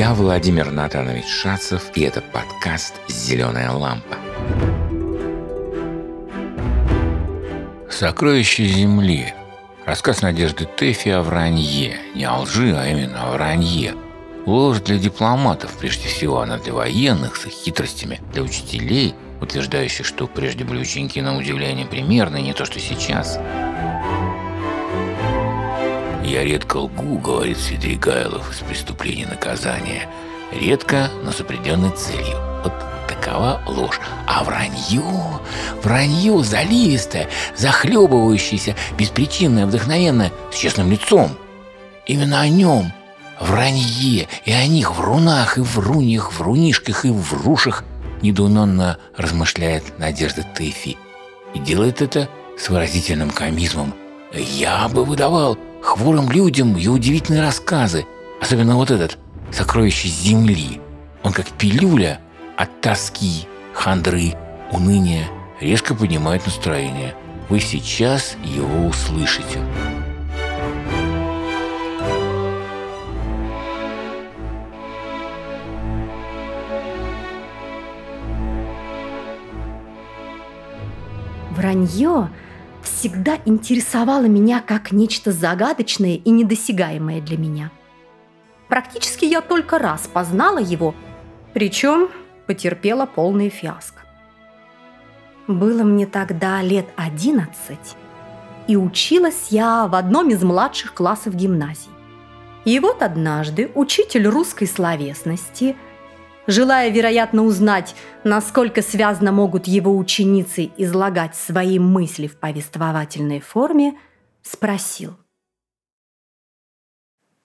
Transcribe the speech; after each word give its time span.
Я 0.00 0.14
Владимир 0.14 0.70
Натанович 0.70 1.26
Шацев, 1.26 1.94
и 1.94 2.00
это 2.00 2.22
подкаст 2.22 2.94
«Зеленая 3.06 3.70
лампа». 3.70 4.16
«Сокровища 7.90 8.64
Земли». 8.64 9.34
Рассказ 9.84 10.22
Надежды 10.22 10.64
Тэфи 10.64 11.10
о 11.10 11.20
вранье. 11.20 11.98
Не 12.14 12.24
о 12.24 12.38
лжи, 12.38 12.74
а 12.74 12.88
именно 12.88 13.28
о 13.28 13.32
вранье. 13.32 13.94
Ложь 14.46 14.80
для 14.80 14.96
дипломатов, 14.96 15.72
прежде 15.78 16.08
всего, 16.08 16.40
она 16.40 16.56
для 16.56 16.72
военных, 16.72 17.36
с 17.36 17.44
их 17.44 17.52
хитростями, 17.52 18.22
для 18.32 18.42
учителей, 18.42 19.14
утверждающих, 19.42 20.06
что 20.06 20.26
прежде 20.26 20.64
были 20.64 20.80
ученики 20.80 21.20
на 21.20 21.36
удивление 21.36 21.84
примерные, 21.84 22.42
не 22.42 22.54
то 22.54 22.64
что 22.64 22.80
сейчас– 22.80 23.38
«Я 26.30 26.44
редко 26.44 26.76
лгу»,— 26.76 27.18
говорит 27.24 27.58
Свидригайлов 27.58 28.52
из 28.52 28.58
«Преступления 28.58 29.26
наказания». 29.26 30.08
Редко, 30.52 31.10
но 31.24 31.32
с 31.32 31.40
определенной 31.40 31.90
целью. 31.90 32.36
Вот 32.62 32.72
такова 33.08 33.60
ложь. 33.66 33.98
А 34.28 34.44
вранье, 34.44 35.02
вранье 35.82 36.44
заливистое, 36.44 37.28
захлебывающееся, 37.56 38.76
беспричинное, 38.96 39.66
вдохновенное, 39.66 40.30
с 40.52 40.56
честным 40.56 40.92
лицом. 40.92 41.36
Именно 42.06 42.42
о 42.42 42.48
нем, 42.48 42.92
вранье, 43.40 44.28
и 44.44 44.52
о 44.52 44.66
них, 44.68 44.94
врунах 44.94 45.58
и 45.58 45.62
вруньях, 45.62 46.32
врунишках 46.34 47.06
и 47.06 47.10
врушах, 47.10 47.82
недоуменно 48.22 48.98
размышляет 49.16 49.98
Надежда 49.98 50.44
Тэфи. 50.54 50.96
И 51.54 51.58
делает 51.58 52.00
это 52.00 52.28
с 52.56 52.68
выразительным 52.68 53.30
комизмом. 53.30 53.92
«Я 54.32 54.88
бы 54.88 55.04
выдавал 55.04 55.58
хворым 55.82 56.30
людям 56.30 56.76
и 56.76 56.86
удивительные 56.86 57.42
рассказы, 57.42 58.06
особенно 58.40 58.76
вот 58.76 58.90
этот 58.90 59.18
«Сокровище 59.52 60.08
земли». 60.08 60.80
Он 61.22 61.32
как 61.32 61.46
пилюля 61.48 62.20
от 62.56 62.80
тоски, 62.80 63.46
хандры, 63.72 64.34
уныния 64.72 65.28
резко 65.60 65.94
поднимает 65.94 66.46
настроение. 66.46 67.14
Вы 67.48 67.60
сейчас 67.60 68.36
его 68.44 68.86
услышите. 68.86 69.58
Вранье 81.50 82.30
всегда 82.82 83.38
интересовало 83.44 84.24
меня 84.24 84.60
как 84.60 84.92
нечто 84.92 85.32
загадочное 85.32 86.16
и 86.16 86.30
недосягаемое 86.30 87.20
для 87.20 87.36
меня. 87.38 87.70
Практически 88.68 89.24
я 89.24 89.40
только 89.40 89.78
раз 89.78 90.08
познала 90.12 90.58
его, 90.58 90.94
причем 91.54 92.08
потерпела 92.46 93.06
полный 93.06 93.48
фиаско. 93.48 94.02
Было 95.46 95.82
мне 95.82 96.06
тогда 96.06 96.62
лет 96.62 96.86
одиннадцать, 96.96 97.96
и 98.68 98.76
училась 98.76 99.48
я 99.50 99.88
в 99.88 99.94
одном 99.94 100.28
из 100.30 100.42
младших 100.42 100.94
классов 100.94 101.34
гимназии. 101.34 101.90
И 102.64 102.78
вот 102.78 103.02
однажды 103.02 103.70
учитель 103.74 104.28
русской 104.28 104.66
словесности– 104.66 105.76
желая, 106.50 106.90
вероятно, 106.90 107.44
узнать, 107.44 107.94
насколько 108.24 108.82
связно 108.82 109.32
могут 109.32 109.66
его 109.66 109.96
ученицы 109.96 110.70
излагать 110.76 111.36
свои 111.36 111.78
мысли 111.78 112.26
в 112.26 112.36
повествовательной 112.36 113.40
форме, 113.40 113.98
спросил. 114.42 115.16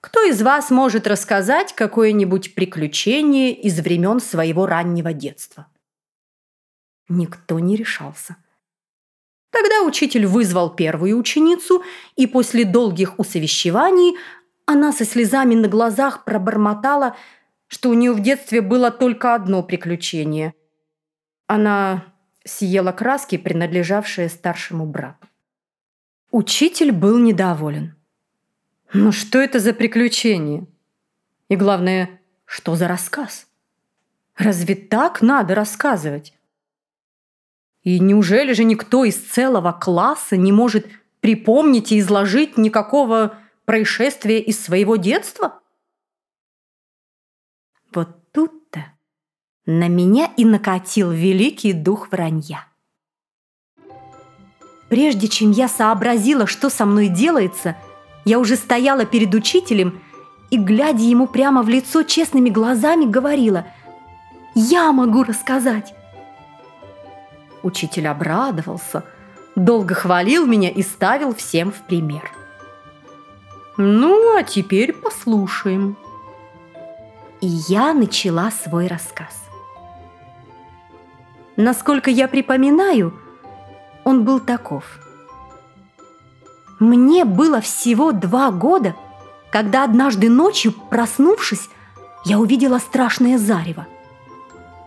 Кто 0.02 0.24
из 0.24 0.42
вас 0.42 0.70
может 0.70 1.08
рассказать 1.08 1.74
какое-нибудь 1.74 2.54
приключение 2.54 3.54
из 3.54 3.80
времен 3.80 4.20
своего 4.20 4.66
раннего 4.66 5.14
детства? 5.14 5.68
Никто 7.10 7.60
не 7.60 7.76
решался. 7.76 8.38
Тогда 9.52 9.82
учитель 9.84 10.26
вызвал 10.26 10.76
первую 10.76 11.18
ученицу, 11.18 11.82
и 12.16 12.28
после 12.28 12.66
долгих 12.66 13.18
усовещеваний 13.20 14.16
она 14.66 14.92
со 14.92 15.06
слезами 15.06 15.56
на 15.56 15.68
глазах 15.68 16.24
пробормотала– 16.24 17.16
что 17.68 17.90
у 17.90 17.94
нее 17.94 18.12
в 18.12 18.22
детстве 18.22 18.62
было 18.62 18.92
только 18.92 19.36
одно 19.36 19.64
приключение. 19.64 20.54
Она 21.48 22.06
съела 22.44 22.92
краски, 22.92 23.38
принадлежавшие 23.38 24.30
старшему 24.30 24.86
брату. 24.86 25.28
Учитель 26.32 26.92
был 26.92 27.18
недоволен. 27.18 27.96
Ну 28.94 29.12
что 29.12 29.40
это 29.40 29.60
за 29.60 29.74
приключение? 29.74 30.68
И 31.50 31.56
главное, 31.56 32.22
что 32.46 32.76
за 32.76 32.88
рассказ? 32.88 33.48
Разве 34.38 34.76
так 34.76 35.22
надо 35.22 35.56
рассказывать? 35.56 36.34
И 37.84 38.00
неужели 38.00 38.54
же 38.54 38.64
никто 38.64 39.06
из 39.06 39.16
целого 39.16 39.72
класса 39.72 40.38
не 40.38 40.52
может 40.52 40.88
припомнить 41.20 41.92
и 41.92 42.00
изложить 42.00 42.58
никакого 42.58 43.38
происшествия 43.66 44.40
из 44.40 44.64
своего 44.64 44.96
детства? 44.96 45.62
Вот 47.96 48.34
тут-то 48.34 48.92
на 49.66 49.88
меня 49.88 50.30
и 50.36 50.44
накатил 50.44 51.12
великий 51.12 51.72
дух 51.72 52.12
вранья. 52.12 52.68
Прежде 54.90 55.30
чем 55.30 55.52
я 55.52 55.70
сообразила, 55.70 56.46
что 56.46 56.70
со 56.70 56.86
мной 56.86 57.08
делается, 57.08 57.78
я 58.26 58.40
уже 58.40 58.58
стояла 58.58 59.06
перед 59.06 59.34
учителем 59.34 60.02
и, 60.52 60.58
глядя 60.58 61.04
ему 61.04 61.26
прямо 61.26 61.64
в 61.64 61.70
лицо 61.70 62.04
честными 62.04 62.50
глазами, 62.50 63.06
говорила 63.06 63.66
«Я 64.56 64.92
могу 64.92 65.24
рассказать!» 65.24 65.96
Учитель 67.64 68.08
обрадовался, 68.08 69.06
долго 69.56 69.96
хвалил 69.96 70.46
меня 70.46 70.70
и 70.70 70.82
ставил 70.84 71.34
всем 71.34 71.72
в 71.72 71.82
пример. 71.88 72.30
«Ну, 73.78 74.38
а 74.38 74.44
теперь 74.44 74.92
послушаем», 74.92 75.96
и 77.42 77.48
я 77.48 77.94
начала 77.94 78.52
свой 78.52 78.88
рассказ. 78.88 79.44
Насколько 81.58 82.10
я 82.12 82.28
припоминаю, 82.28 83.14
он 84.04 84.24
был 84.24 84.40
таков. 84.40 85.00
Мне 86.80 87.24
было 87.24 87.62
всего 87.62 88.12
два 88.12 88.52
года, 88.52 88.96
когда 89.52 89.86
однажды 89.86 90.30
ночью, 90.30 90.74
проснувшись, 90.90 91.70
я 92.26 92.40
увидела 92.40 92.80
страшное 92.80 93.38
зарево. 93.38 93.88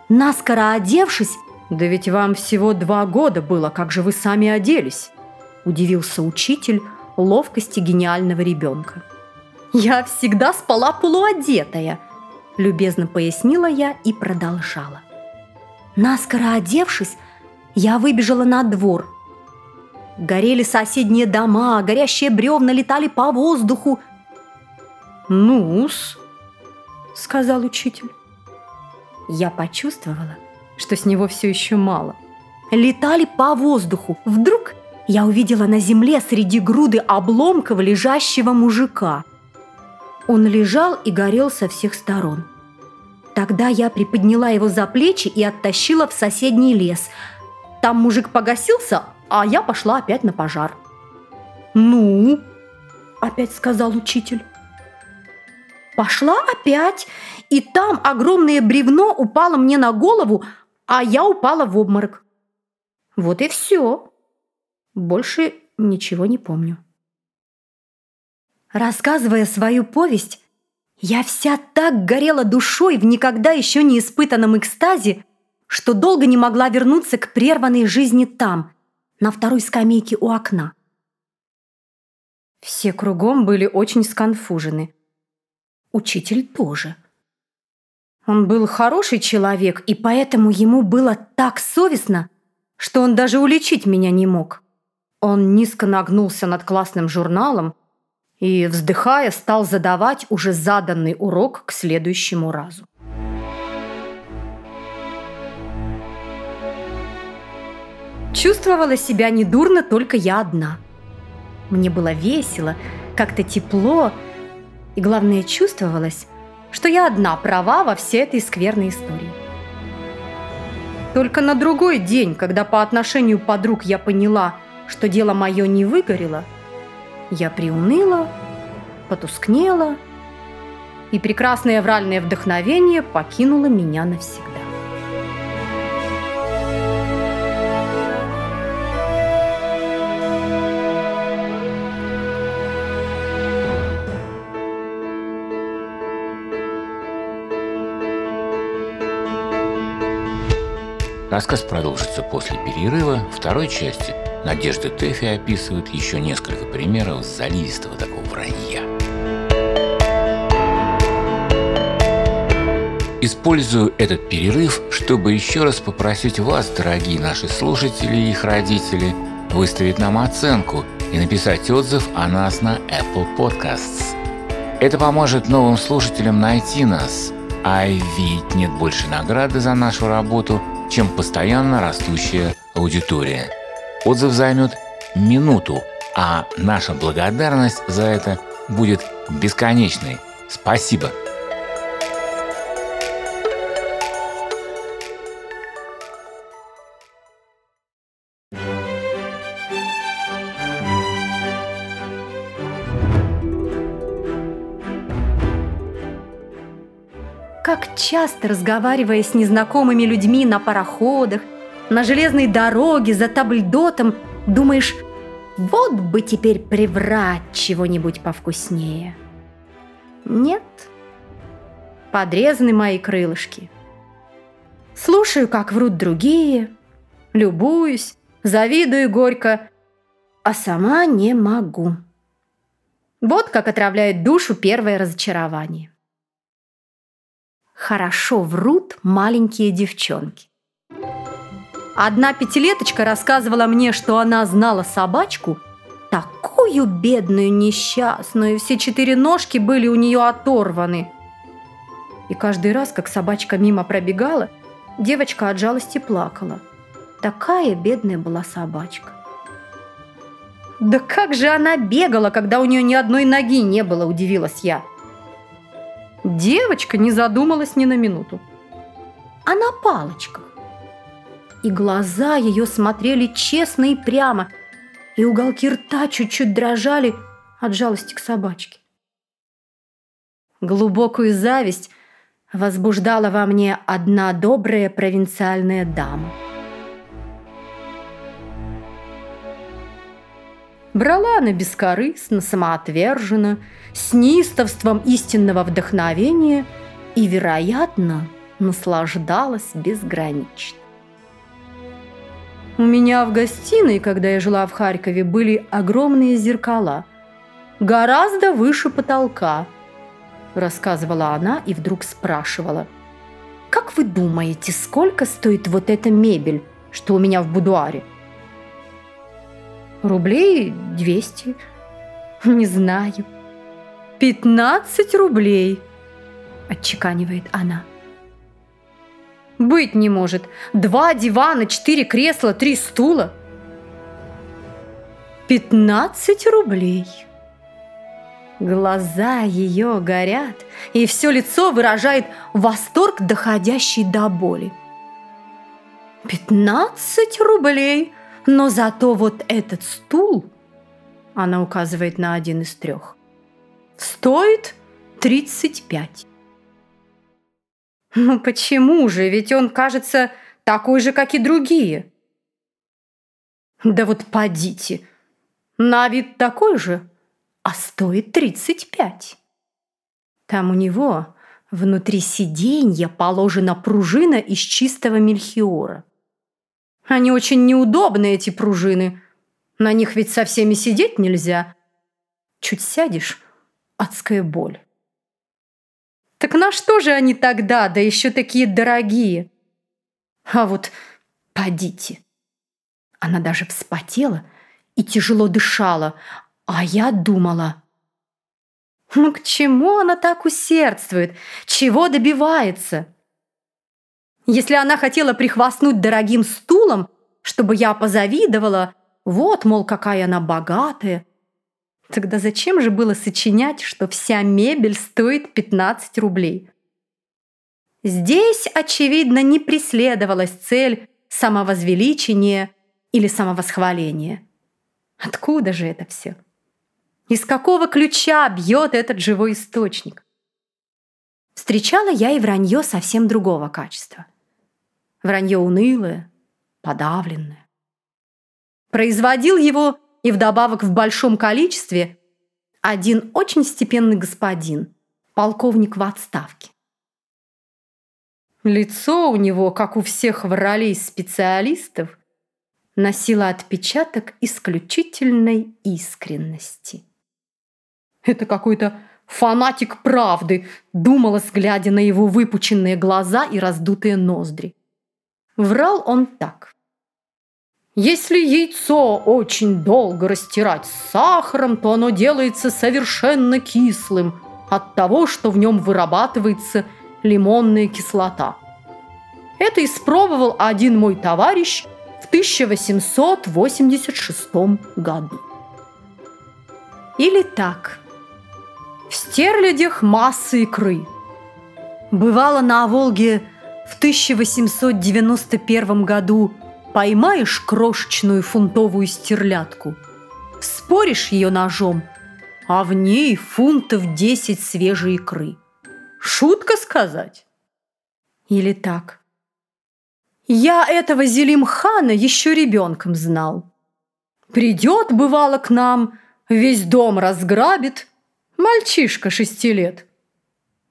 Наскоро 0.08 0.72
одевшись, 0.72 1.36
«Да 1.70 1.84
ведь 1.86 2.08
вам 2.08 2.34
всего 2.34 2.72
два 2.72 3.04
года 3.04 3.42
было, 3.42 3.68
как 3.68 3.92
же 3.92 4.02
вы 4.02 4.12
сами 4.12 4.48
оделись?»– 4.48 5.10
удивился 5.64 6.22
учитель 6.22 6.80
ловкости 7.16 7.80
гениального 7.80 8.40
ребенка. 8.40 9.02
«Я 9.74 10.04
всегда 10.04 10.54
спала 10.54 10.92
полуодетая», 10.92 12.00
любезно 12.58 13.06
пояснила 13.06 13.66
я 13.66 13.96
и 14.04 14.12
продолжала. 14.12 15.00
Наскоро 15.96 16.54
одевшись, 16.54 17.16
я 17.74 17.98
выбежала 17.98 18.44
на 18.44 18.62
двор. 18.64 19.06
Горели 20.18 20.64
соседние 20.64 21.26
дома, 21.26 21.80
горящие 21.82 22.30
бревна 22.30 22.72
летали 22.72 23.08
по 23.08 23.32
воздуху. 23.32 24.00
«Ну-с»,— 25.28 26.18
сказал 27.14 27.64
учитель. 27.64 28.10
Я 29.28 29.50
почувствовала, 29.50 30.36
что 30.76 30.96
с 30.96 31.04
него 31.04 31.28
все 31.28 31.48
еще 31.48 31.76
мало. 31.76 32.16
Летали 32.70 33.26
по 33.36 33.54
воздуху. 33.54 34.18
Вдруг 34.24 34.74
я 35.06 35.24
увидела 35.24 35.66
на 35.66 35.78
земле 35.78 36.20
среди 36.20 36.60
груды 36.60 36.98
обломков 36.98 37.78
лежащего 37.78 38.52
мужика— 38.52 39.24
он 40.28 40.46
лежал 40.46 40.94
и 40.94 41.10
горел 41.10 41.50
со 41.50 41.68
всех 41.68 41.94
сторон. 41.94 42.44
Тогда 43.34 43.68
я 43.68 43.90
приподняла 43.90 44.50
его 44.50 44.68
за 44.68 44.86
плечи 44.86 45.26
и 45.26 45.42
оттащила 45.42 46.06
в 46.06 46.12
соседний 46.12 46.74
лес. 46.74 47.08
Там 47.82 47.96
мужик 47.96 48.28
погасился, 48.28 49.04
а 49.28 49.44
я 49.46 49.62
пошла 49.62 49.96
опять 49.96 50.22
на 50.22 50.32
пожар. 50.32 50.76
«Ну?»– 51.74 52.40
опять 53.20 53.52
сказал 53.52 53.96
учитель. 53.96 54.44
Пошла 55.96 56.36
опять, 56.52 57.08
и 57.50 57.60
там 57.60 58.00
огромное 58.04 58.60
бревно 58.60 59.12
упало 59.12 59.56
мне 59.56 59.78
на 59.78 59.92
голову, 59.92 60.44
а 60.86 61.02
я 61.02 61.24
упала 61.24 61.64
в 61.64 61.76
обморок. 61.76 62.22
Вот 63.16 63.40
и 63.40 63.48
все. 63.48 64.12
Больше 64.94 65.54
ничего 65.76 66.26
не 66.26 66.38
помню. 66.38 66.76
Рассказывая 68.72 69.46
свою 69.46 69.84
повесть, 69.84 70.42
я 70.98 71.22
вся 71.22 71.58
так 71.74 72.04
горела 72.04 72.44
душой 72.44 72.98
в 72.98 73.04
никогда 73.04 73.52
еще 73.52 73.82
не 73.82 73.98
испытанном 73.98 74.58
экстазе, 74.58 75.24
что 75.66 75.94
долго 75.94 76.26
не 76.26 76.36
могла 76.36 76.68
вернуться 76.68 77.18
к 77.18 77.32
прерванной 77.32 77.86
жизни 77.86 78.24
там, 78.24 78.72
на 79.20 79.30
второй 79.30 79.60
скамейке 79.60 80.16
у 80.20 80.30
окна. 80.30 80.72
Все 82.60 82.92
кругом 82.92 83.46
были 83.46 83.66
очень 83.66 84.02
сконфужены. 84.02 84.94
Учитель 85.92 86.46
тоже. 86.46 86.96
Он 88.26 88.46
был 88.46 88.66
хороший 88.66 89.20
человек, 89.20 89.80
и 89.86 89.94
поэтому 89.94 90.50
ему 90.50 90.82
было 90.82 91.16
так 91.34 91.58
совестно, 91.58 92.28
что 92.76 93.00
он 93.00 93.14
даже 93.14 93.38
уличить 93.38 93.86
меня 93.86 94.10
не 94.10 94.26
мог. 94.26 94.62
Он 95.20 95.54
низко 95.54 95.86
нагнулся 95.86 96.46
над 96.46 96.64
классным 96.64 97.08
журналом 97.08 97.74
и, 98.40 98.66
вздыхая, 98.66 99.30
стал 99.30 99.64
задавать 99.64 100.26
уже 100.28 100.52
заданный 100.52 101.16
урок 101.18 101.64
к 101.66 101.72
следующему 101.72 102.52
разу. 102.52 102.84
Чувствовала 108.32 108.96
себя 108.96 109.30
недурно 109.30 109.82
только 109.82 110.16
я 110.16 110.40
одна. 110.40 110.78
Мне 111.70 111.90
было 111.90 112.12
весело, 112.12 112.76
как-то 113.16 113.42
тепло, 113.42 114.12
и 114.94 115.00
главное 115.00 115.42
чувствовалось, 115.42 116.28
что 116.70 116.88
я 116.88 117.06
одна 117.06 117.36
права 117.36 117.82
во 117.82 117.96
всей 117.96 118.22
этой 118.22 118.40
скверной 118.40 118.90
истории. 118.90 119.32
Только 121.14 121.40
на 121.40 121.54
другой 121.54 121.98
день, 121.98 122.34
когда 122.36 122.64
по 122.64 122.80
отношению 122.80 123.40
подруг 123.40 123.84
я 123.84 123.98
поняла, 123.98 124.56
что 124.86 125.08
дело 125.08 125.34
мое 125.34 125.66
не 125.66 125.84
выгорело, 125.84 126.44
я 127.30 127.50
приуныла, 127.50 128.28
потускнела, 129.08 129.96
и 131.10 131.18
прекрасное 131.18 131.80
вральное 131.80 132.20
вдохновение 132.20 133.02
покинуло 133.02 133.66
меня 133.66 134.04
навсегда. 134.04 134.67
Рассказ 151.30 151.60
продолжится 151.60 152.22
после 152.22 152.56
перерыва. 152.56 153.20
Второй 153.36 153.68
части 153.68 154.14
Надежда 154.46 154.88
Тэфи 154.88 155.26
описывает 155.26 155.88
еще 155.88 156.20
несколько 156.20 156.64
примеров 156.64 157.22
заливистого 157.22 157.96
такого 157.96 158.22
вранья. 158.22 158.82
Использую 163.20 163.92
этот 163.98 164.30
перерыв, 164.30 164.80
чтобы 164.90 165.34
еще 165.34 165.64
раз 165.64 165.80
попросить 165.80 166.38
вас, 166.38 166.70
дорогие 166.70 167.20
наши 167.20 167.46
слушатели 167.46 168.16
и 168.16 168.30
их 168.30 168.44
родители, 168.44 169.14
выставить 169.50 169.98
нам 169.98 170.16
оценку 170.16 170.86
и 171.12 171.18
написать 171.18 171.70
отзыв 171.70 172.08
о 172.14 172.26
нас 172.26 172.62
на 172.62 172.78
Apple 172.88 173.36
Podcasts. 173.36 174.14
Это 174.80 174.96
поможет 174.96 175.50
новым 175.50 175.76
слушателям 175.76 176.40
найти 176.40 176.86
нас, 176.86 177.32
а 177.64 177.86
ведь 177.86 178.54
нет 178.54 178.70
больше 178.78 179.08
награды 179.08 179.60
за 179.60 179.74
нашу 179.74 180.08
работу– 180.08 180.62
чем 180.98 181.06
постоянно 181.14 181.80
растущая 181.80 182.56
аудитория. 182.74 183.48
Отзыв 184.04 184.32
займет 184.32 184.76
минуту, 185.14 185.84
а 186.16 186.44
наша 186.56 186.92
благодарность 186.92 187.84
за 187.86 188.02
это 188.02 188.40
будет 188.66 189.06
бесконечной. 189.30 190.18
Спасибо! 190.48 191.12
Часто, 208.08 208.48
разговаривая 208.48 209.22
с 209.22 209.34
незнакомыми 209.34 210.04
людьми 210.04 210.46
на 210.46 210.58
пароходах, 210.58 211.42
на 211.90 212.04
железной 212.04 212.46
дороге, 212.46 213.12
за 213.12 213.28
табльдотом, 213.28 214.14
думаешь, 214.46 214.94
вот 215.58 215.92
бы 215.92 216.22
теперь 216.22 216.58
приврать 216.58 217.42
чего-нибудь 217.52 218.22
повкуснее. 218.22 219.14
Нет. 220.24 220.62
Подрезаны 222.10 222.72
мои 222.72 222.98
крылышки. 222.98 223.70
Слушаю, 224.94 225.46
как 225.46 225.72
врут 225.72 225.98
другие, 225.98 226.70
любуюсь, 227.34 228.14
завидую 228.42 229.10
горько, 229.10 229.68
а 230.42 230.54
сама 230.54 231.04
не 231.04 231.34
могу. 231.34 231.96
Вот 233.20 233.50
как 233.50 233.68
отравляет 233.68 234.24
душу 234.24 234.54
первое 234.54 234.96
разочарование 234.96 235.90
хорошо 237.78 238.42
врут 238.42 238.96
маленькие 239.02 239.70
девчонки. 239.70 240.48
Одна 241.94 242.32
пятилеточка 242.32 243.04
рассказывала 243.04 243.66
мне, 243.66 243.92
что 243.92 244.18
она 244.18 244.44
знала 244.46 244.82
собачку, 244.82 245.58
такую 246.10 246.86
бедную, 246.86 247.52
несчастную, 247.52 248.58
все 248.58 248.78
четыре 248.78 249.16
ножки 249.16 249.58
были 249.58 249.86
у 249.86 249.94
нее 249.94 250.24
оторваны. 250.24 251.10
И 252.28 252.34
каждый 252.34 252.72
раз, 252.72 252.92
как 252.92 253.08
собачка 253.08 253.56
мимо 253.58 253.84
пробегала, 253.84 254.50
девочка 254.98 255.48
от 255.48 255.58
жалости 255.58 255.98
плакала. 255.98 256.60
Такая 257.22 257.74
бедная 257.74 258.18
была 258.18 258.44
собачка. 258.44 259.12
Да 260.80 260.98
как 260.98 261.34
же 261.34 261.48
она 261.48 261.76
бегала, 261.76 262.30
когда 262.30 262.60
у 262.60 262.64
нее 262.64 262.82
ни 262.82 262.94
одной 262.94 263.24
ноги 263.24 263.62
не 263.62 263.82
было, 263.82 264.04
удивилась 264.04 264.60
я. 264.62 264.82
Девочка 266.36 266.98
не 266.98 267.10
задумалась 267.10 267.74
ни 267.74 267.86
на 267.86 267.96
минуту. 267.96 268.38
А 269.46 269.54
на 269.54 269.72
палочках. 269.82 270.44
И 271.62 271.70
глаза 271.70 272.36
ее 272.36 272.66
смотрели 272.66 273.32
честно 273.34 273.86
и 273.86 273.96
прямо, 273.96 274.50
и 275.16 275.24
уголки 275.24 275.68
рта 275.68 276.06
чуть-чуть 276.06 276.54
дрожали 276.54 277.14
от 277.60 277.74
жалости 277.74 278.14
к 278.14 278.18
собачке. 278.18 278.78
Глубокую 280.60 281.32
зависть 281.32 281.90
возбуждала 282.52 283.30
во 283.30 283.46
мне 283.46 283.78
одна 283.86 284.32
добрая 284.32 284.90
провинциальная 284.90 285.84
дама– 285.84 286.30
Брала 290.98 291.38
она 291.38 291.52
бескорыстно, 291.52 292.40
самоотверженно, 292.40 293.58
с 293.92 294.12
неистовством 294.12 295.00
истинного 295.04 295.62
вдохновения 295.62 296.66
и, 297.14 297.28
вероятно, 297.28 298.26
наслаждалась 298.58 299.70
безгранично. 299.74 300.76
У 302.78 302.82
меня 302.82 303.24
в 303.26 303.32
гостиной, 303.32 304.00
когда 304.00 304.30
я 304.30 304.40
жила 304.40 304.66
в 304.66 304.72
Харькове, 304.72 305.22
были 305.22 305.64
огромные 305.70 306.34
зеркала, 306.34 307.04
гораздо 307.78 308.52
выше 308.52 308.90
потолка, 308.90 309.66
рассказывала 310.56 311.28
она 311.28 311.62
и 311.64 311.74
вдруг 311.74 312.02
спрашивала. 312.02 312.88
«Как 313.70 313.96
вы 313.96 314.02
думаете, 314.02 314.72
сколько 314.72 315.26
стоит 315.26 315.68
вот 315.68 315.90
эта 315.90 316.10
мебель, 316.10 316.60
что 316.90 317.14
у 317.14 317.20
меня 317.20 317.40
в 317.40 317.52
будуаре?» 317.52 318.02
Рублей 320.02 320.72
двести. 320.98 321.56
Не 322.44 322.66
знаю. 322.66 323.24
Пятнадцать 324.18 325.14
рублей, 325.14 325.80
отчеканивает 326.68 327.44
она. 327.52 327.84
Быть 329.58 329.94
не 329.94 330.08
может. 330.08 330.44
Два 330.72 331.14
дивана, 331.14 331.66
четыре 331.66 332.04
кресла, 332.04 332.52
три 332.52 332.76
стула. 332.76 333.32
Пятнадцать 335.46 336.46
рублей. 336.46 337.06
Глаза 338.60 339.42
ее 339.42 340.00
горят, 340.00 340.64
и 340.92 341.06
все 341.06 341.30
лицо 341.30 341.70
выражает 341.70 342.26
восторг, 342.52 343.20
доходящий 343.20 344.04
до 344.04 344.28
боли. 344.28 344.72
«Пятнадцать 346.26 347.40
рублей!» 347.40 348.12
Но 348.50 348.70
зато 348.70 349.12
вот 349.12 349.44
этот 349.48 349.82
стул, 349.82 350.46
она 351.34 351.62
указывает 351.62 352.18
на 352.18 352.34
один 352.34 352.62
из 352.62 352.74
трех, 352.74 353.16
стоит 353.96 354.74
35. 355.20 356.26
Ну 358.14 358.40
почему 358.40 359.08
же? 359.08 359.28
Ведь 359.28 359.52
он 359.52 359.70
кажется 359.70 360.32
такой 360.64 361.00
же, 361.00 361.12
как 361.12 361.34
и 361.34 361.38
другие. 361.38 362.10
Да 363.84 364.06
вот 364.06 364.26
подите. 364.26 365.06
На 365.76 366.08
вид 366.08 366.36
такой 366.36 366.78
же, 366.78 367.08
а 367.62 367.72
стоит 367.72 368.32
35. 368.32 369.36
Там 370.46 370.70
у 370.70 370.74
него 370.74 371.34
внутри 371.70 372.20
сиденья 372.20 373.08
положена 373.08 373.74
пружина 373.74 374.36
из 374.36 374.58
чистого 374.58 375.16
мельхиора. 375.16 376.04
Они 377.06 377.30
очень 377.30 377.66
неудобны, 377.66 378.34
эти 378.34 378.50
пружины. 378.50 379.22
На 379.78 379.92
них 379.92 380.16
ведь 380.16 380.30
со 380.30 380.44
всеми 380.44 380.74
сидеть 380.74 381.18
нельзя. 381.18 381.76
Чуть 382.60 382.82
сядешь– 382.82 383.40
адская 383.96 384.42
боль. 384.42 384.80
Так 386.38 386.54
на 386.54 386.72
что 386.72 387.00
же 387.00 387.10
они 387.12 387.34
тогда, 387.34 387.88
да 387.88 388.00
еще 388.00 388.30
такие 388.30 388.66
дорогие? 388.66 389.50
А 390.44 390.66
вот 390.66 390.90
подите. 391.52 392.24
Она 393.20 393.40
даже 393.40 393.66
вспотела 393.66 394.44
и 394.94 395.04
тяжело 395.04 395.48
дышала, 395.48 396.14
а 396.66 396.84
я 396.84 397.10
думала, 397.10 397.82
ну 399.14 399.32
к 399.32 399.42
чему 399.42 399.98
она 399.98 400.16
так 400.16 400.44
усердствует? 400.44 401.36
Чего 401.66 402.08
добивается? 402.08 403.14
Если 404.46 404.74
она 404.74 404.96
хотела 404.96 405.34
прихвастнуть 405.34 406.00
дорогим 406.00 406.44
стулом, 406.44 407.08
чтобы 407.42 407.74
я 407.74 407.94
позавидовала, 407.94 408.94
вот, 409.28 409.66
мол, 409.66 409.84
какая 409.84 410.24
она 410.24 410.40
богатая, 410.40 411.26
тогда 412.08 412.38
зачем 412.38 412.80
же 412.80 412.90
было 412.90 413.12
сочинять, 413.12 413.82
что 413.82 414.08
вся 414.08 414.40
мебель 414.40 414.94
стоит 414.94 415.52
15 415.52 416.16
рублей? 416.16 416.70
Здесь, 418.02 418.66
очевидно, 418.74 419.42
не 419.42 419.58
преследовалась 419.58 420.52
цель 420.52 421.10
самовозвеличения 421.28 422.70
или 423.12 423.26
самовосхваления. 423.26 424.48
Откуда 425.18 425.74
же 425.74 425.84
это 425.84 426.06
все? 426.06 426.34
Из 427.28 427.44
какого 427.44 427.86
ключа 427.86 428.48
бьет 428.48 428.94
этот 428.94 429.18
живой 429.18 429.52
источник? 429.52 430.24
Встречала 431.52 432.08
я 432.08 432.30
и 432.30 432.40
вранье 432.40 432.82
совсем 432.82 433.28
другого 433.28 433.68
качества. 433.68 434.24
Вранье 435.22 435.58
унылое, 435.58 436.32
подавленное. 436.80 437.67
Производил 438.90 439.56
его 439.56 439.98
и 440.22 440.32
вдобавок 440.32 440.82
в 440.82 440.92
большом 440.92 441.36
количестве 441.36 442.18
один 442.80 443.30
очень 443.34 443.64
степенный 443.64 444.16
господин, 444.16 444.94
полковник 445.34 445.96
в 445.96 446.02
отставке. 446.02 446.70
Лицо 448.64 449.30
у 449.30 449.36
него, 449.36 449.70
как 449.70 449.96
у 449.96 450.02
всех 450.02 450.44
воролей 450.44 450.94
специалистов, 450.94 452.18
носило 452.96 453.48
отпечаток 453.48 454.34
исключительной 454.40 455.76
искренности. 455.84 457.04
Это 458.24 458.46
какой-то 458.46 459.00
фанатик 459.26 460.02
правды, 460.02 460.66
думалось, 460.92 461.50
глядя 461.52 461.90
на 461.90 462.00
его 462.00 462.26
выпученные 462.26 462.96
глаза 462.96 463.44
и 463.44 463.58
раздутые 463.58 464.16
ноздри. 464.16 464.74
Врал 465.56 466.02
он 466.04 466.26
так. 466.26 466.74
Если 468.00 468.38
яйцо 468.38 469.16
очень 469.16 469.82
долго 469.82 470.28
растирать 470.28 470.86
с 470.86 471.10
сахаром, 471.10 471.76
то 471.76 471.94
оно 471.94 472.10
делается 472.10 472.70
совершенно 472.70 473.58
кислым 473.58 474.40
от 474.70 474.94
того, 474.94 475.26
что 475.26 475.50
в 475.50 475.58
нем 475.58 475.80
вырабатывается 475.80 476.84
лимонная 477.24 477.88
кислота. 477.88 478.54
Это 479.58 479.84
испробовал 479.84 480.54
один 480.60 480.96
мой 480.96 481.16
товарищ 481.16 481.86
в 482.22 482.28
1886 482.28 484.48
году. 484.94 485.40
Или 487.18 487.42
так– 487.42 487.98
в 489.10 489.14
стерлядях 489.16 490.02
масса 490.02 490.58
икры. 490.58 491.04
Бывало 492.12 492.60
на 492.60 492.86
Волге 492.86 493.42
в 493.90 493.98
1891 493.98 496.04
году 496.04 496.54
поймаешь 496.98 497.60
крошечную 497.60 498.42
фунтовую 498.42 499.06
стерлядку, 499.06 499.94
споришь 500.60 501.28
ее 501.28 501.48
ножом, 501.48 502.02
а 502.66 502.82
в 502.82 502.92
ней 502.92 503.36
фунтов 503.36 504.16
10 504.16 504.58
свежей 504.58 505.14
икры. 505.14 505.54
Шутка 506.18 506.76
сказать? 506.76 507.46
Или 508.48 508.72
так? 508.72 509.20
Я 510.48 510.84
этого 510.88 511.24
Зелимхана 511.24 512.10
еще 512.10 512.52
ребенком 512.52 513.14
знал. 513.14 513.72
Придет, 514.52 515.12
бывало, 515.12 515.58
к 515.58 515.70
нам, 515.70 516.18
весь 516.48 516.82
дом 516.82 517.20
разграбит, 517.20 518.08
Мальчишка 518.56 519.30
шести 519.30 519.72
лет. 519.72 520.04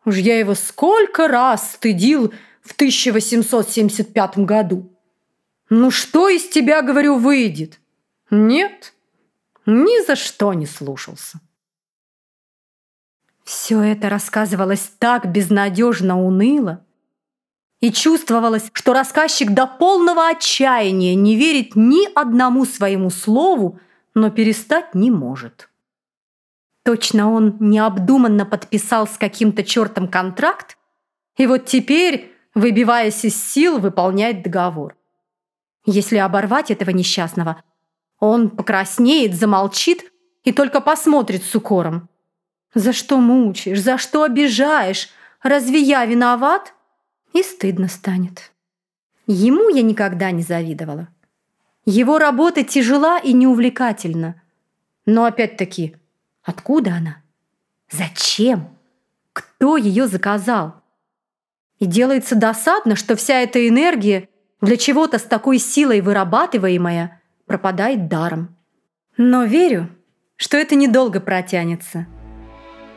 Уж 0.06 0.16
я 0.16 0.40
его 0.40 0.56
сколько 0.56 1.28
раз 1.28 1.74
стыдил 1.74 2.34
в 2.62 2.72
1875 2.76 4.38
году. 4.46 4.97
Ну 5.70 5.92
что 5.92 6.30
из 6.30 6.48
тебя, 6.48 6.82
говорю, 6.82 7.18
выйдет? 7.18 7.80
Нет, 8.30 8.94
ни 9.66 10.06
за 10.06 10.16
что 10.16 10.54
не 10.54 10.66
слушался. 10.66 11.40
Все 13.44 13.82
это 13.82 14.10
рассказывалось 14.10 14.92
так 15.00 15.32
безнадежно 15.32 16.22
уныло, 16.22 16.86
и 17.80 17.92
чувствовалось, 17.92 18.70
что 18.74 18.94
рассказчик 18.94 19.52
до 19.52 19.68
полного 19.68 20.30
отчаяния 20.30 21.16
не 21.16 21.36
верит 21.36 21.76
ни 21.76 22.12
одному 22.14 22.66
своему 22.66 23.10
слову, 23.10 23.80
но 24.16 24.32
перестать 24.32 24.96
не 24.96 25.12
может. 25.12 25.70
Точно 26.84 27.32
он 27.32 27.58
необдуманно 27.60 28.46
подписал 28.46 29.08
с 29.08 29.18
каким-то 29.18 29.64
чертом 29.64 30.08
контракт, 30.08 30.78
и 31.38 31.46
вот 31.46 31.66
теперь, 31.66 32.34
выбиваясь 32.56 33.24
из 33.26 33.36
сил, 33.36 33.78
выполняет 33.80 34.42
договор. 34.42 34.96
Если 35.88 36.18
оборвать 36.18 36.70
этого 36.70 36.92
несчастного, 36.92 37.64
он 38.20 38.52
покраснеет, 38.52 39.34
замолчит 39.34 40.14
и 40.44 40.52
только 40.52 40.80
посмотрит 40.80 41.44
с 41.44 41.56
укором. 41.56 42.10
«За 42.76 42.94
что 42.94 43.18
мучаешь? 43.18 43.82
За 43.82 43.98
что 43.98 44.22
обижаешь? 44.22 45.10
Разве 45.42 45.80
я 45.80 46.06
виноват?» 46.06 46.76
И 47.34 47.42
стыдно 47.42 47.88
станет. 47.88 48.52
Ему 49.26 49.70
я 49.70 49.82
никогда 49.82 50.30
не 50.30 50.44
завидовала. 50.44 51.08
Его 51.86 52.20
работа 52.20 52.64
тяжела 52.64 53.18
и 53.18 53.34
неувлекательна. 53.34 54.40
Но 55.08 55.26
опять-таки– 55.26 55.96
Откуда 56.48 56.94
она? 56.94 57.18
Зачем? 57.92 58.70
Кто 59.34 59.76
ее 59.76 60.08
заказал? 60.08 60.76
И 61.78 61.86
делается 61.86 62.36
досадно, 62.36 62.96
что 62.96 63.18
вся 63.18 63.42
эта 63.42 63.68
энергия, 63.68 64.30
для 64.62 64.78
чего-то 64.78 65.20
с 65.20 65.24
такой 65.24 65.60
силой 65.60 66.02
вырабатываемая, 66.02 67.22
пропадает 67.46 68.08
даром. 68.08 68.56
Но 69.18 69.44
верю, 69.44 69.90
что 70.36 70.58
это 70.58 70.76
недолго 70.76 71.20
протянется. 71.20 72.08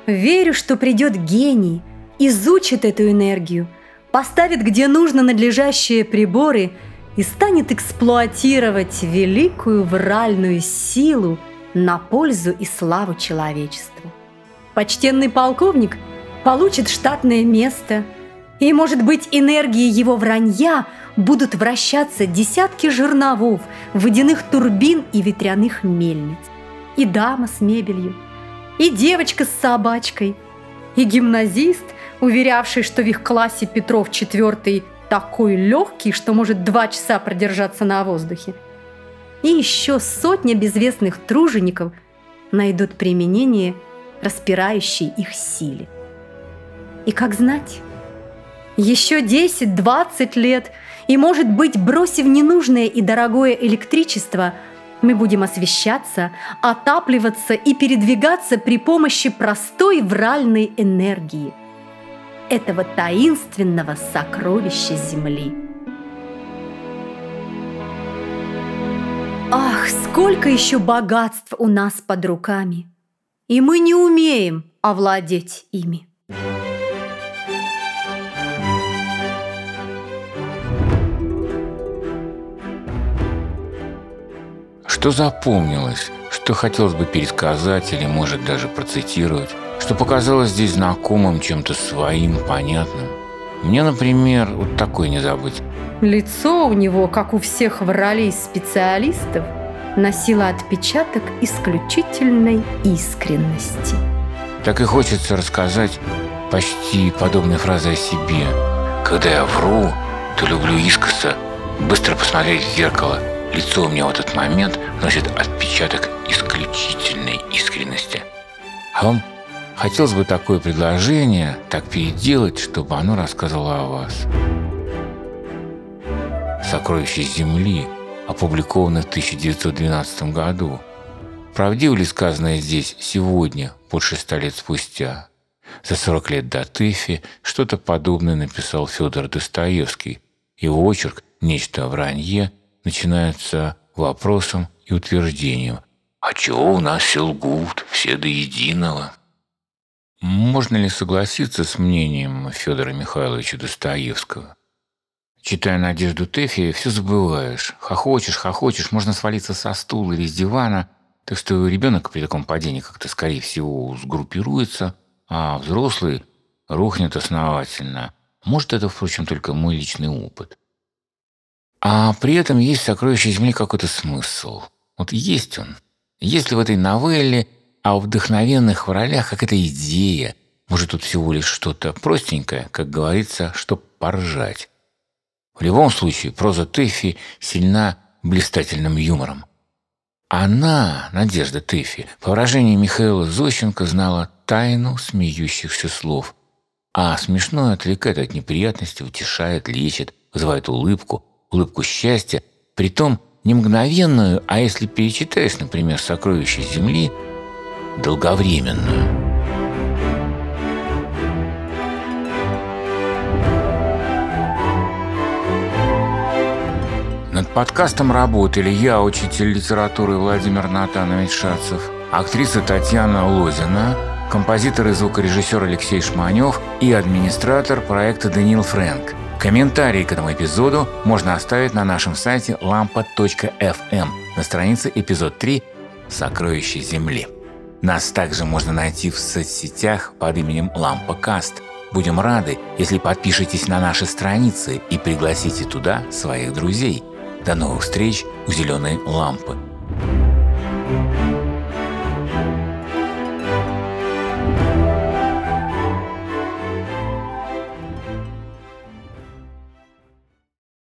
Верю, 0.06 0.54
что 0.54 0.76
придет 0.76 1.16
гений, 1.16 1.82
изучит 2.18 2.84
эту 2.84 3.10
энергию, 3.10 3.68
поставит 4.10 4.62
где 4.62 4.88
нужно 4.88 5.22
надлежащие 5.22 6.04
приборы 6.04 6.72
и 7.16 7.22
станет 7.22 7.70
эксплуатировать 7.72 9.02
великую 9.02 9.84
вральную 9.84 10.60
силу– 10.60 11.38
на 11.74 11.98
пользу 11.98 12.50
и 12.50 12.64
славу 12.64 13.14
человечеству. 13.14 14.10
Почтенный 14.74 15.28
полковник 15.28 15.96
получит 16.44 16.88
штатное 16.88 17.44
место, 17.44 18.04
и, 18.60 18.72
может 18.72 19.02
быть, 19.02 19.28
энергии 19.32 19.90
его 19.90 20.16
вранья 20.16 20.86
будут 21.16 21.54
вращаться 21.54 22.26
десятки 22.26 22.88
жерновов, 22.88 23.60
водяных 23.94 24.42
турбин 24.44 25.04
и 25.12 25.22
ветряных 25.22 25.82
мельниц. 25.82 26.38
И 26.96 27.04
дама 27.04 27.48
с 27.48 27.60
мебелью, 27.60 28.14
и 28.78 28.90
девочка 28.90 29.44
с 29.44 29.50
собачкой, 29.60 30.36
и 30.94 31.04
гимназист, 31.04 31.84
уверявший, 32.20 32.82
что 32.82 33.02
в 33.02 33.06
их 33.06 33.22
классе 33.22 33.66
Петров 33.66 34.10
IV 34.10 34.84
такой 35.08 35.56
легкий, 35.56 36.12
что 36.12 36.34
может 36.34 36.62
два 36.62 36.88
часа 36.88 37.18
продержаться 37.18 37.84
на 37.84 38.04
воздухе– 38.04 38.54
и 39.42 39.48
еще 39.48 40.00
сотня 40.00 40.54
безвестных 40.54 41.18
тружеников 41.18 41.92
найдут 42.52 42.92
применение 42.92 43.74
распирающей 44.22 45.12
их 45.16 45.34
силе. 45.34 45.88
И 47.06 47.12
как 47.12 47.34
знать, 47.34 47.80
еще 48.76 49.20
10-20 49.20 50.38
лет, 50.38 50.72
и, 51.08 51.16
может 51.16 51.48
быть, 51.48 51.78
бросив 51.78 52.26
ненужное 52.26 52.86
и 52.86 53.00
дорогое 53.00 53.52
электричество, 53.52 54.54
мы 55.02 55.14
будем 55.14 55.42
освещаться, 55.42 56.30
отапливаться 56.60 57.54
и 57.54 57.74
передвигаться 57.74 58.58
при 58.58 58.78
помощи 58.78 59.30
простой 59.30 60.02
вральной 60.02 60.72
энергии 60.76 61.52
этого 62.50 62.84
таинственного 62.84 63.96
сокровища 64.12 64.96
Земли. 64.96 65.54
Ах, 69.52 69.88
сколько 69.88 70.48
еще 70.48 70.78
богатств 70.78 71.54
у 71.58 71.66
нас 71.66 71.94
под 71.94 72.24
руками, 72.24 72.86
и 73.48 73.60
мы 73.60 73.78
не 73.78 73.94
умеем 73.94 74.64
овладеть 74.80 75.66
ими. 75.72 76.09
Что 85.00 85.12
запомнилось, 85.12 86.12
что 86.30 86.52
хотелось 86.52 86.92
бы 86.92 87.06
пересказать 87.06 87.94
или, 87.94 88.04
может, 88.04 88.44
даже 88.44 88.68
процитировать, 88.68 89.48
что 89.80 89.94
показалось 89.94 90.50
здесь 90.50 90.74
знакомым 90.74 91.40
чем-то 91.40 91.72
своим, 91.72 92.36
понятным. 92.46 93.06
Мне, 93.62 93.82
например, 93.82 94.50
вот 94.50 94.76
такое 94.76 95.08
не 95.08 95.18
забыть. 95.18 95.62
Лицо 96.02 96.66
у 96.66 96.74
него, 96.74 97.08
как 97.08 97.32
у 97.32 97.38
всех 97.38 97.80
вралей 97.80 98.30
специалистов, 98.30 99.42
носило 99.96 100.48
отпечаток 100.48 101.22
исключительной 101.40 102.62
искренности. 102.84 103.96
Так 104.64 104.82
и 104.82 104.84
хочется 104.84 105.34
рассказать 105.34 105.98
почти 106.50 107.10
подобной 107.10 107.56
фразы 107.56 107.92
о 107.92 107.96
себе. 107.96 108.44
Когда 109.06 109.30
я 109.30 109.44
вру, 109.46 109.90
то 110.36 110.44
люблю 110.44 110.76
искоса 110.76 111.36
быстро 111.88 112.14
посмотреть 112.16 112.62
в 112.62 112.76
зеркало. 112.76 113.18
Лицо 113.54 113.84
у 113.84 113.88
меня 113.88 114.06
в 114.06 114.10
этот 114.10 114.34
момент 114.34 114.78
носит 115.02 115.26
отпечаток 115.26 116.08
исключительной 116.28 117.40
искренности. 117.52 118.22
А 118.94 119.04
вам 119.04 119.22
хотелось 119.76 120.12
бы 120.12 120.24
такое 120.24 120.60
предложение 120.60 121.56
так 121.68 121.84
переделать, 121.84 122.58
чтобы 122.60 122.96
оно 122.96 123.16
рассказывало 123.16 123.80
о 123.80 123.86
вас. 123.86 124.26
«Сокровища 126.70 127.22
Земли» 127.22 127.86
опубликовано 128.28 129.02
в 129.02 129.06
1912 129.06 130.32
году. 130.32 130.80
Правдиво 131.54 131.96
ли 131.96 132.04
сказанное 132.04 132.58
здесь 132.60 132.94
сегодня, 133.00 133.72
больше 133.90 134.14
ста 134.14 134.38
лет 134.38 134.54
спустя? 134.54 135.28
За 135.82 135.96
40 135.96 136.30
лет 136.30 136.48
до 136.48 136.64
Тэфи 136.64 137.22
что-то 137.42 137.76
подобное 137.76 138.36
написал 138.36 138.86
Федор 138.86 139.28
Достоевский. 139.28 140.20
Его 140.56 140.84
очерк 140.84 141.24
«Нечто 141.40 141.88
вранье» 141.88 142.52
начинается 142.84 143.76
вопросом 143.94 144.68
и 144.84 144.92
утверждением 144.92 145.80
«А 146.20 146.34
чего 146.34 146.74
у 146.74 146.80
нас 146.80 147.02
все 147.02 147.24
лгут, 147.24 147.84
все 147.90 148.16
до 148.16 148.28
единого?» 148.28 149.12
Можно 150.20 150.76
ли 150.76 150.90
согласиться 150.90 151.64
с 151.64 151.78
мнением 151.78 152.50
Федора 152.50 152.92
Михайловича 152.92 153.56
Достоевского? 153.56 154.54
Читая 155.40 155.78
«Надежду 155.78 156.26
Тэфи», 156.26 156.72
все 156.72 156.90
забываешь. 156.90 157.74
Хохочешь, 157.80 158.36
хохочешь, 158.36 158.92
можно 158.92 159.14
свалиться 159.14 159.54
со 159.54 159.72
стула 159.72 160.12
или 160.12 160.26
с 160.26 160.34
дивана. 160.34 160.90
Так 161.24 161.38
что 161.38 161.66
ребенок 161.66 162.10
при 162.10 162.20
таком 162.20 162.44
падении 162.44 162.80
как-то, 162.80 163.08
скорее 163.08 163.40
всего, 163.40 163.96
сгруппируется, 163.96 164.94
а 165.26 165.58
взрослый 165.58 166.22
рухнет 166.68 167.16
основательно. 167.16 168.12
Может, 168.44 168.74
это, 168.74 168.90
впрочем, 168.90 169.24
только 169.24 169.54
мой 169.54 169.76
личный 169.76 170.08
опыт. 170.08 170.58
А 171.80 172.12
при 172.14 172.34
этом 172.34 172.58
есть 172.58 172.82
«Сокровище 172.82 173.30
Земли» 173.30 173.52
какой-то 173.52 173.86
смысл. 173.86 174.62
Вот 174.98 175.12
есть 175.12 175.58
он. 175.58 175.76
Есть 176.20 176.50
ли 176.50 176.56
в 176.56 176.60
этой 176.60 176.76
новелле, 176.76 177.46
а 177.82 177.96
в 177.96 178.00
вдохновенных 178.00 178.86
в 178.86 178.90
ролях 178.90 179.30
какая-то 179.30 179.60
идея. 179.66 180.34
Может, 180.68 180.90
тут 180.90 181.02
всего 181.02 181.32
лишь 181.32 181.46
что-то 181.46 181.94
простенькое, 181.94 182.68
как 182.70 182.90
говорится, 182.90 183.52
чтоб 183.54 183.82
поржать. 183.98 184.68
В 185.54 185.62
любом 185.62 185.90
случае, 185.90 186.32
проза 186.32 186.66
Тэфи 186.66 187.16
сильна 187.38 187.98
блистательным 188.22 188.96
юмором. 188.96 189.46
Она, 190.28 191.08
Надежда 191.12 191.60
Тэфи, 191.60 192.06
по 192.20 192.30
выражению 192.30 192.78
Михаила 192.78 193.24
Зощенко, 193.24 193.86
знала 193.86 194.30
тайну 194.44 194.96
смеющихся 194.98 195.88
слов. 195.88 196.34
А 196.92 197.16
смешное 197.16 197.72
отвлекает 197.72 198.18
от 198.18 198.34
неприятностей, 198.34 199.02
утешает, 199.02 199.68
лечит, 199.68 200.14
вызывает 200.32 200.68
улыбку, 200.68 201.24
улыбку 201.50 201.82
счастья, 201.82 202.42
притом 202.74 203.20
не 203.44 203.54
мгновенную, 203.54 204.42
а 204.46 204.60
если 204.60 204.86
перечитаешь, 204.86 205.58
например, 205.58 205.98
«Сокровища 205.98 206.62
Земли», 206.62 207.10
долговременную. 208.02 209.30
Над 217.32 217.48
подкастом 217.48 218.12
работали 218.12 218.68
я, 218.68 219.00
учитель 219.00 219.52
литературы 219.52 220.16
Владимир 220.16 220.68
Натанович 220.68 221.30
Шацев, 221.30 221.90
актриса 222.12 222.60
Татьяна 222.60 223.26
Лозина, 223.26 223.96
композитор 224.30 224.88
и 224.88 224.92
звукорежиссер 224.92 225.64
Алексей 225.64 226.00
Шманев 226.00 226.60
и 226.80 226.92
администратор 226.92 227.80
проекта 227.80 228.28
Даниил 228.28 228.62
Фрэнк. 228.62 229.14
Комментарии 229.40 230.04
к 230.04 230.12
этому 230.12 230.30
эпизоду 230.34 230.86
можно 231.06 231.34
оставить 231.34 231.72
на 231.72 231.82
нашем 231.82 232.14
сайте 232.14 232.58
lampa.fm 232.60 234.08
на 234.36 234.42
странице 234.42 234.92
эпизод 234.94 235.38
3 235.38 235.62
«Сокровища 236.10 236.80
Земли». 236.80 237.26
Нас 237.80 238.10
также 238.10 238.44
можно 238.44 238.74
найти 238.74 239.10
в 239.10 239.18
соцсетях 239.18 240.12
под 240.18 240.36
именем 240.36 240.70
Лампа-Каст. 240.76 241.62
Будем 241.94 242.20
рады, 242.20 242.58
если 242.76 242.98
подпишетесь 242.98 243.66
на 243.66 243.80
наши 243.80 244.04
страницы 244.04 244.82
и 244.90 244.98
пригласите 244.98 245.64
туда 245.64 246.02
своих 246.10 246.52
друзей. 246.52 247.02
До 247.46 247.54
новых 247.54 247.80
встреч 247.80 248.26
у 248.46 248.52
«Зеленой 248.52 248.98
лампы». 249.06 249.69